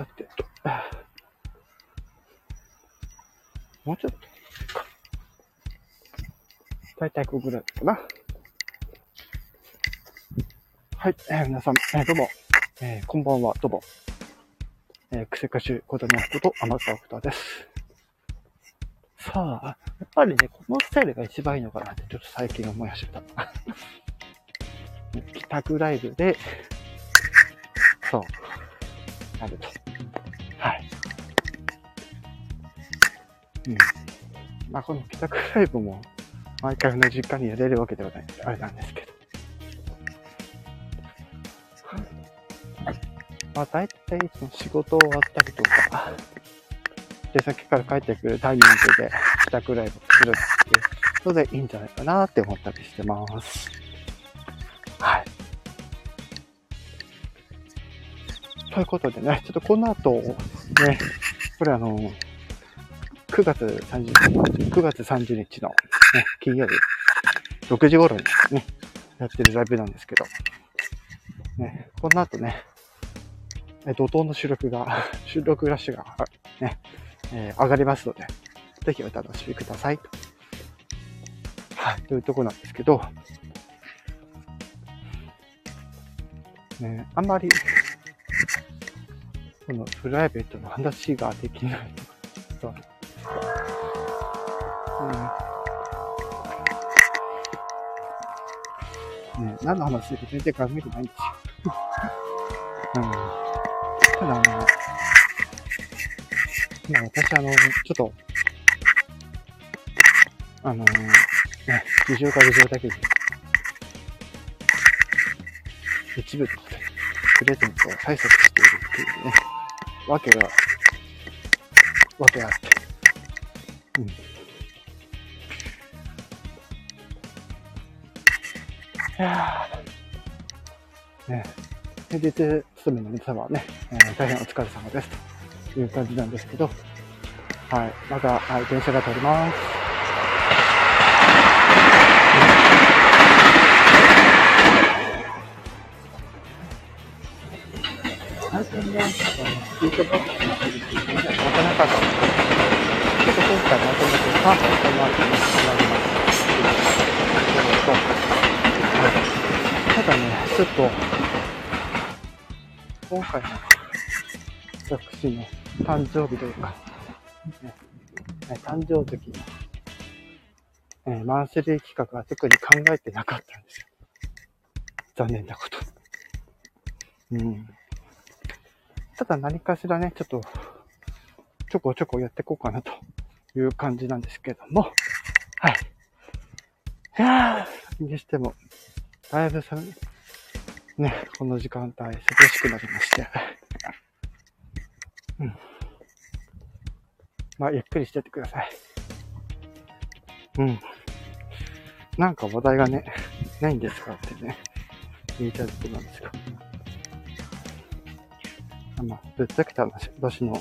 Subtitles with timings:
[0.00, 0.44] さてと、
[3.84, 4.18] もうちょっと
[4.74, 4.86] か。
[6.98, 8.00] だいたいここぐらいかな。
[10.96, 12.30] はい、えー皆さん、えーどうも、
[12.80, 13.82] えーこんばんは、どうも。
[15.10, 17.68] えー、クセ歌手、子供のこと、天川福田です。
[19.18, 23.22] さあ、やっぱりね、このスタイルが一番いいのかなって、ちょっと最近思い始めた。
[25.38, 26.38] 帰宅ライブで、
[28.10, 28.22] そう、
[29.38, 29.89] なると。
[33.70, 34.72] うん。
[34.72, 36.00] まあ、この帰宅ライブも、
[36.62, 39.10] 毎回同じ時間にやれるわけではないんで、あれなんですけど。
[43.54, 46.12] まあ、大体いつも仕事終わったりとか、
[47.32, 49.10] 出先から帰ってくるタイミングで
[49.44, 50.32] 帰宅ライブをするっ
[50.64, 50.78] てい
[51.24, 53.70] うのでいいんじゃないかなって思ったりしてます。
[54.98, 55.24] はい。
[58.72, 60.36] ということでね、ちょっとこの後、ね、
[61.58, 61.98] これあの、
[63.30, 64.12] 9月30日、
[64.70, 65.74] 9月30日の、ね、
[66.40, 66.74] 金曜日、
[67.72, 68.66] 6時頃にね、
[69.18, 70.24] やってるライブなんですけど、
[71.56, 72.64] ね、この後ね、
[73.86, 76.04] え怒涛の収録が、 収録ラッシュが、
[76.60, 76.80] ね、
[77.32, 78.26] えー上がりますので、
[78.84, 79.98] ぜひお楽しみください。
[79.98, 80.08] と
[81.76, 83.00] はい、というとこなんですけど、
[86.80, 87.48] ね、あんまり、
[89.66, 91.94] このプライベートの話ができない。
[92.60, 92.89] そう
[95.00, 95.04] う
[99.42, 99.46] ん。
[99.46, 101.04] ね、何の話するか全然考えてないん。
[101.04, 101.22] ですよ。
[102.96, 103.02] うん、
[104.18, 104.32] ただ、あの、
[106.90, 107.58] まあ、私、あの、ちょ
[107.92, 108.12] っと、
[110.62, 110.92] あの、ね、
[112.06, 112.94] 事情か事情だけで、
[116.16, 116.82] 一部のことに
[117.38, 119.32] プレゼントを催促しているっていうね、
[120.08, 120.50] わけが、
[122.18, 122.68] わけがあって。
[124.00, 124.06] うん。
[129.20, 131.30] いやー。
[131.30, 131.44] ね、
[132.08, 135.10] 平日勤めの皆様はね、えー大変お疲れ様です。
[135.74, 139.58] という感じなんですけど、はい、また、はい、電車が通ります。
[148.50, 149.18] 最近ね、ス
[149.80, 152.00] ピードバックのなかなか、ちょ
[153.32, 156.10] っと今回まとめて3本この後になります。
[159.99, 160.90] とただね、ちょっと、
[163.14, 163.48] 今回の
[164.98, 165.44] 私の
[165.84, 166.74] 誕生日というか、
[167.62, 167.74] ね、ね
[168.64, 169.34] 誕生月の、
[171.06, 173.86] えーマンスリー企画は特に考えてなかったんですよ。
[175.14, 175.78] 残念なこと。
[177.30, 177.68] うん。
[179.16, 180.40] ただ何かしらね、ちょっと、
[181.70, 182.90] ちょこちょこやっていこうかなと
[183.54, 184.92] いう感じなんですけども、
[185.60, 185.76] はい。
[187.16, 187.68] いや、
[188.00, 188.54] にしても、
[189.30, 189.94] だいぶ寒い。
[191.00, 193.28] ね、この時間帯、涼しくなりまして。
[195.38, 195.56] うん。
[197.56, 198.70] まあ、ゆっくりしてってください。
[200.58, 200.80] うん。
[202.18, 203.04] なんか話題がね、
[203.60, 204.58] ないんですかってね、
[205.38, 206.32] 言いたいころなんですが。
[209.04, 210.60] まあ、ぶっちゃけた話、私の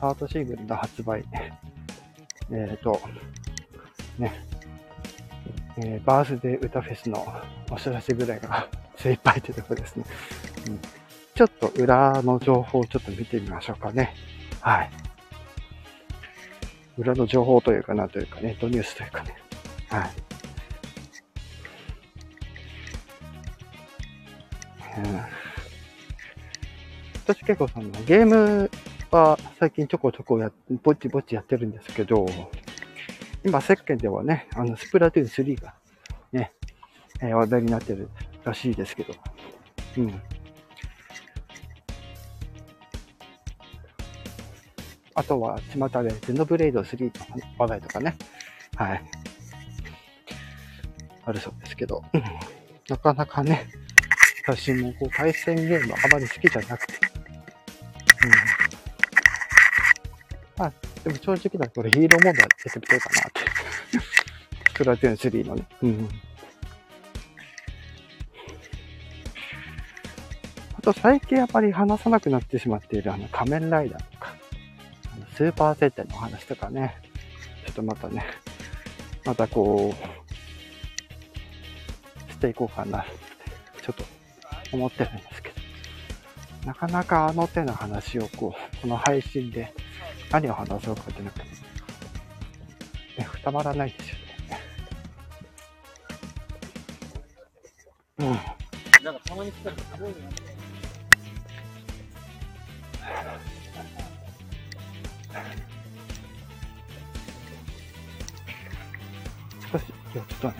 [0.00, 1.24] サードシングルの発売、
[2.50, 3.00] えっ、ー、と、
[4.18, 4.47] ね、
[5.80, 7.26] えーバースデー歌フェスの
[7.70, 10.04] お知らせぐらいが精一杯ってとこですね。
[10.66, 10.80] うん、
[11.34, 14.14] ちょっと裏の情報をちょっと見てみましょうかね。
[14.60, 14.90] はい。
[16.96, 19.36] 裏の情報というかなというか、ネットニュースというかね。
[19.88, 20.10] はい。
[24.98, 25.38] うん
[27.28, 28.70] 私結構そのゲーム
[29.10, 30.50] は最近ちょこちょこや、
[30.82, 32.26] ぼちぼっちやってるんですけど、
[33.44, 35.74] 今世間ではね、あの、スプラトゥーン3が
[36.32, 36.52] ね、
[37.20, 38.08] えー話題になってる
[38.44, 39.14] らしいですけど、
[39.96, 40.22] うん。
[45.14, 47.10] あとは、巷でゼノブレイド3の
[47.58, 48.16] 話題とかね、
[48.76, 49.04] はい。
[51.24, 52.02] あるそうですけど、
[52.88, 53.66] なかなかね、
[54.46, 56.94] 私もこう対戦ゲームあまり好きじゃなくて、
[58.24, 58.30] うん。
[60.56, 60.72] まあ、
[61.04, 63.27] でも正直なこれヒーローモードはやってみたいかな。
[64.78, 65.66] プラトゥーン3のね。
[65.82, 66.08] うん。
[70.74, 74.32] あと最近やっぱり話さなくなってしまっているあの仮面ライダーとか、
[75.34, 76.94] スーパーセットのお話とかね、
[77.66, 78.24] ちょっとまたね、
[79.24, 79.92] またこ
[82.28, 83.10] う、していこうかなって、
[83.82, 84.04] ちょっと
[84.76, 85.56] 思ってるんですけど。
[86.66, 89.74] なかなかあの手の話をこう、この配信で
[90.30, 91.46] 何を話そうかってなくて、
[93.18, 94.27] ね、ふたまらないですよ
[98.18, 98.26] うん。
[99.04, 100.16] なんかたまに来たらすごいな
[109.70, 110.54] 少し気をつとね。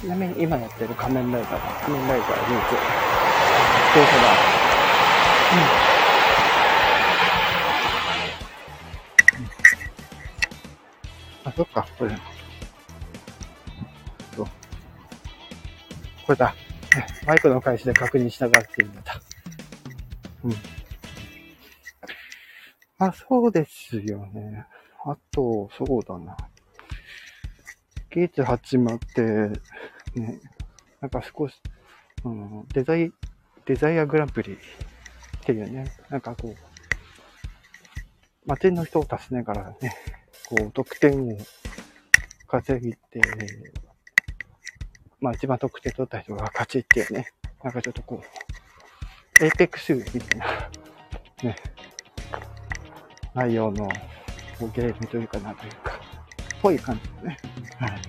[0.00, 2.78] ちなみに今やってる仮面ライダーは仮面ライダールーツ。
[3.92, 4.38] 電車だ。
[5.52, 5.70] うん。
[11.44, 12.29] あ、そっか、これ。
[16.30, 16.54] これだ。
[17.26, 19.20] マイクの開始で確認しながらっていうんだ。
[20.44, 20.54] うん。
[22.98, 24.64] あ、そうですよね。
[25.04, 26.36] あと、そうだな。
[28.10, 30.40] ゲーツ始まって、ね、
[31.00, 31.60] なんか少し、
[32.22, 33.10] うん、デザイ、
[33.66, 34.56] デザイアグランプリっ
[35.42, 36.54] ていうね、なんかこう、
[38.46, 39.96] 街の人を訪ねからね、
[40.48, 41.36] こう、得点を
[42.46, 43.20] 稼ぎて、
[45.20, 47.32] まあ一番得点取った人が勝ちっていうね、
[47.62, 48.22] なんかちょっとこ
[49.40, 50.46] う、エーペックスみたいな、
[51.42, 51.56] ね、
[53.34, 53.86] 内容の
[54.74, 56.00] ゲームというかなというか、
[56.62, 57.38] ぽい感じのね、
[57.78, 58.00] はい。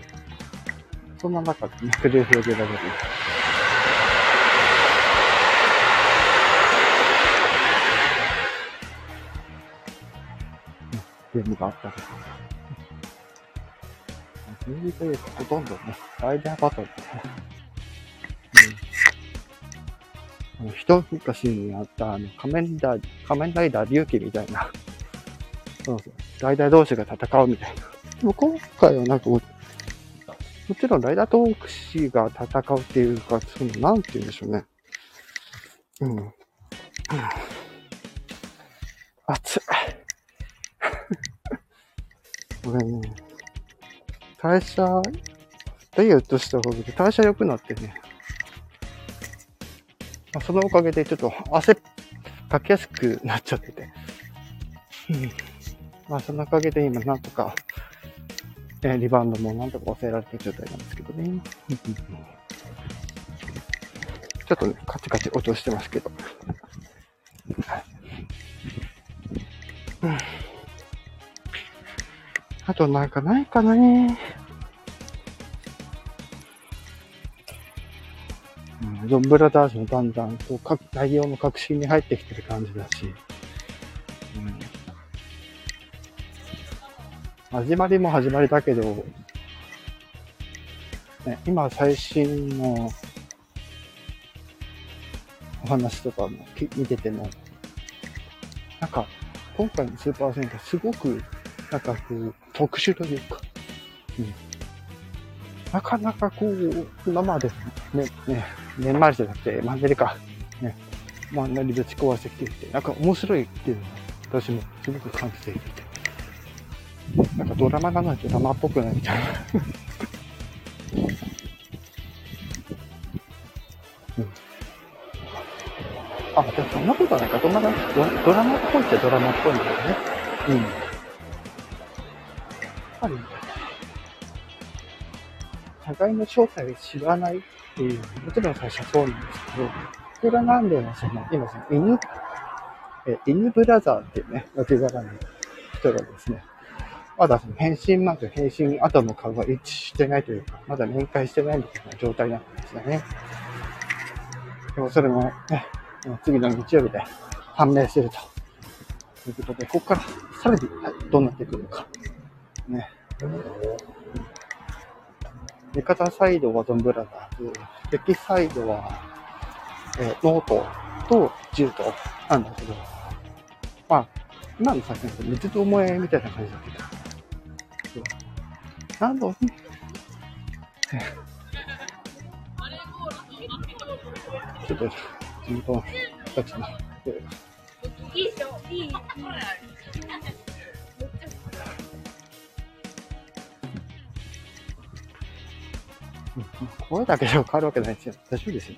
[1.19, 2.79] そんな中でね、繰り広げられる。
[11.33, 12.40] ゲームがあったりとか。
[14.67, 15.65] ミュージというか、ほとん。
[15.65, 15.79] どね、
[16.19, 17.21] ライダーバトルですね。
[20.61, 24.69] うん、一昔にあった、あの、仮面ライダー、仮面ライダー龍騎みたいな、
[25.83, 27.81] そうそう、ライダー同士が戦うみたいな。
[28.19, 29.19] でも今回はなん。
[29.19, 29.41] かも、
[30.67, 31.01] もちろん。
[31.01, 34.01] ライダー同士が戦うっていうか、その、なん。
[34.03, 34.27] て言うん。
[34.27, 34.65] でしょうね。
[36.01, 36.17] うん。
[36.17, 36.31] うん、
[39.25, 39.61] 熱い。
[42.63, 43.01] これね、
[44.41, 45.01] 代謝、
[45.95, 47.93] ダイエットしたおかげで代謝良くなってね。
[50.33, 51.75] まあ、そのおかげでちょっと汗
[52.49, 53.89] かきやすくなっちゃってて。
[56.09, 57.53] まあそのおかげで今なんとか
[58.81, 61.41] えリバウンドもなんとか抑えられてる状態なんですけどね。
[64.47, 66.11] ちょっとね、カチカチ落としてますけど。
[72.71, 74.17] あとなんかないかなね。
[78.81, 83.13] うん、ドンブラザーズもだんだんこう内容の革新に入ってきてる感じだし。
[84.37, 84.59] うん
[87.51, 88.81] 始まりも始まりだけど、
[91.25, 92.89] ね、今最新の
[95.65, 96.37] お話とかも
[96.77, 97.29] 見てても、
[98.79, 99.05] なんか、
[99.57, 101.21] 今回のスーパーセンターすごく、
[101.69, 103.39] なんかこう、特殊というか、
[104.19, 104.33] うん。
[105.71, 107.49] なかなかこう、今まで
[107.93, 108.45] ね、ね、
[108.77, 110.17] 年末じゃなくて、マンネリか、
[110.61, 110.75] ね、
[111.31, 113.85] マンネリぶち壊してきていて、なんか面白いっていうのを
[114.41, 115.59] 私もすごく感じていて、
[117.37, 119.23] なんかドラマなのにドラマっぽくないみたいな。
[124.17, 124.27] うん。
[126.35, 127.37] あ、でもそんなことはないか。
[127.39, 127.61] ドラマ、
[128.25, 129.97] ドラマっぽいっちゃドラマっぽいんだよね。
[130.49, 130.53] う
[130.87, 130.90] ん。
[133.01, 133.17] ぱり、
[135.83, 137.41] 互いの正体を知らないっ
[137.75, 139.69] ていう、もちろん最初はそうなんですけど、
[140.21, 141.99] それはなんでもその、今その犬、
[143.07, 145.09] え、犬ブラザーっていうね、脇柄の
[145.79, 146.43] 人がですね、
[147.17, 153.03] まだその返信まで返信後の顔が一致してないというか、まだ面会してないみたいな状態なんですよね。
[154.75, 155.65] でもそれもね、
[156.23, 156.99] 次の日曜日で
[157.35, 158.17] 判明すると。
[159.23, 160.01] ということで、ここから
[160.41, 160.61] さらに
[161.11, 161.85] どうなってくるのか。
[162.67, 162.89] ね。
[165.73, 167.53] 味方サイドはドンブラザーズ、
[167.89, 169.01] 敵サイドは、
[169.99, 170.65] えー、ノート
[171.07, 171.93] とジュート。
[172.29, 172.73] なんだけど、
[173.89, 174.07] まあ、
[174.59, 178.05] 今の作品って水と思えみたいな感じだけど、
[179.05, 179.27] なんだ
[184.67, 184.89] ちょっと、
[185.45, 185.83] 地元の
[186.25, 186.67] 人たちの
[188.13, 188.61] いいでしょ。
[188.69, 188.91] いい、
[196.89, 198.13] 声だけでも変わるわけないですよ。
[198.29, 198.75] 大丈夫ですよ。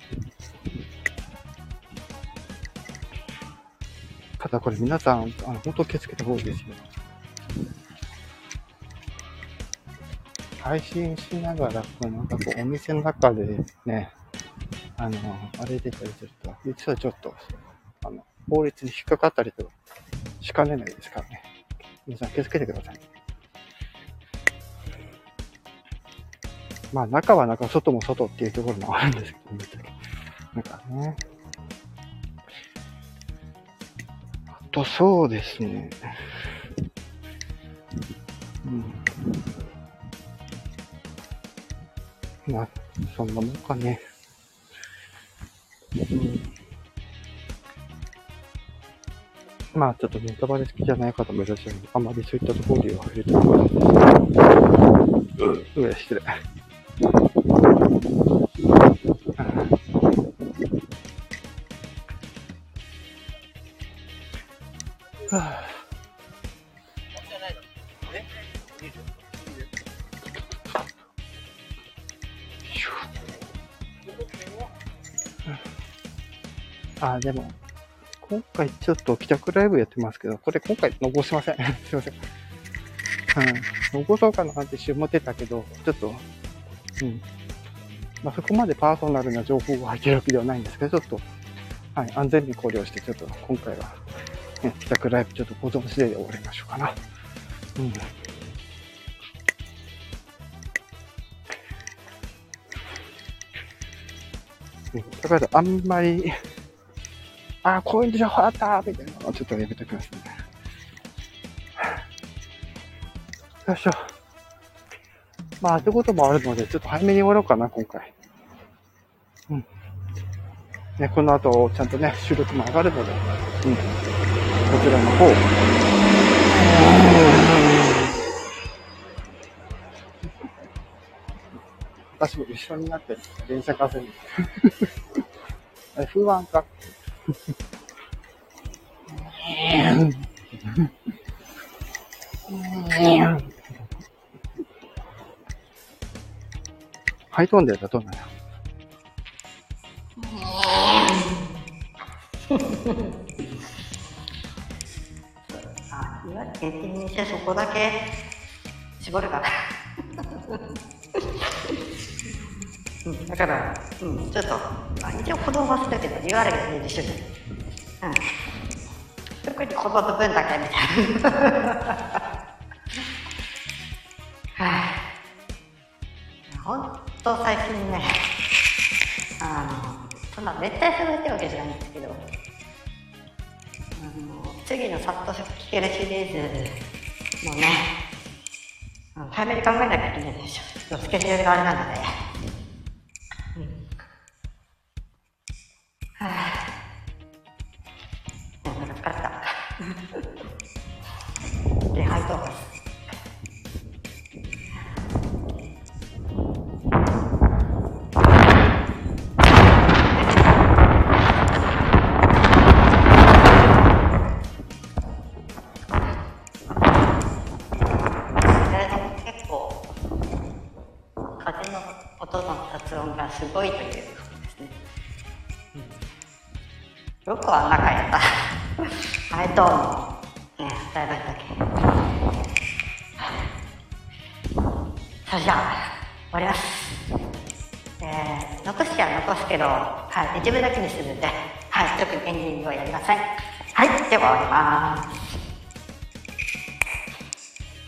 [4.38, 6.66] ただこれ皆さん、あの本当気をつけた方がいいですよ。
[10.60, 14.10] 配信しながら、こうなんかこうお店の中でね、
[14.96, 15.18] あの、
[15.58, 17.34] あれ出たりすると、実はちょっと、
[18.04, 19.70] あの、法律に引っかかったりとか
[20.40, 21.42] しかねないですからね。
[22.06, 23.13] 皆さん気をつけてください。
[26.94, 29.82] まあ、中は中、外も外っていうところもあるんですけど、
[30.54, 31.16] なんかね。
[34.46, 35.90] あと、そうですね。
[42.46, 42.54] うん。
[42.54, 42.68] まあ、
[43.16, 44.00] そんなもんかね。
[45.96, 46.40] うん。
[49.74, 53.80] まあ、ちょっとネタバレ好きじゃない方もいらっしゃるので、あまりそういったところでは触れてないんですけ
[55.40, 55.46] ど、
[55.82, 56.22] う、う失礼。
[77.04, 77.50] あ、でも、
[78.22, 81.56] 今回ちょっと帰宅ライブやってますけど、これ今回残しません。
[81.84, 82.14] すいません。
[82.14, 84.00] うん。
[84.00, 86.14] 残そうかなって一瞬思ってたけど、ちょっと、
[87.02, 87.20] うん。
[88.22, 93.94] まあ、そこまでパーソナルな情報が入ってるわけではないんですけど、ちょっと、はい、安全に考慮して、ちょっと今回は、
[94.62, 96.94] ね、帰宅ライブちょっと保存してで終わりましょうかな。
[97.78, 97.92] うん。
[105.22, 106.32] だからあんまり
[107.62, 110.22] あ、こういう情報あったみたいなのをちょっとやめてくださいね。
[113.68, 113.90] よいしょ。
[115.60, 118.12] まあ、ってこともあるので、ちょっと早めに終わろうかな、今回。
[119.50, 119.66] うん。
[120.98, 123.12] ね、この後、ちゃんとね、収録も上がるので、
[123.64, 123.78] うん。
[124.70, 125.42] こちらの方、
[132.26, 134.10] 私も一緒になって電車稼ぐ。
[136.06, 136.64] 不安か？
[147.30, 148.18] ハイトーンでやったらどうなの
[155.92, 157.92] あ、岩手県にしてそこだけ
[159.00, 159.46] 絞るかな。
[163.34, 164.50] うん、だから、うん、ちょっと、
[165.02, 167.08] まあ、一応子供はするけど、言われるようにしてる。
[168.02, 168.14] うん。
[169.44, 171.32] 特にこの部分だけみたいな。
[174.56, 174.94] はあ、
[176.62, 178.00] ほんと最近ね、
[179.42, 182.14] あの、そんな絶対するってわけじゃないんですけど、あの、
[184.64, 186.32] 次のさっと聞けるシリー
[187.42, 187.66] ズのね、
[189.30, 190.96] 早めに考えなきゃいけないでしょ。
[190.98, 192.23] スケジュールがあれなので。
[223.34, 224.68] すごいということですね。
[227.26, 229.13] うん、よくあんなやった。
[229.34, 230.70] はい、どうも。
[230.70, 231.42] ね、だいぶだけ。
[235.28, 235.58] それじゃあ、
[236.30, 236.60] 終わります。
[238.00, 241.26] えー、残しは残すけど、はい、一部だけにするんで、
[241.68, 243.18] はい、特にエンディングをやりません。
[243.18, 245.23] はい、では終わります。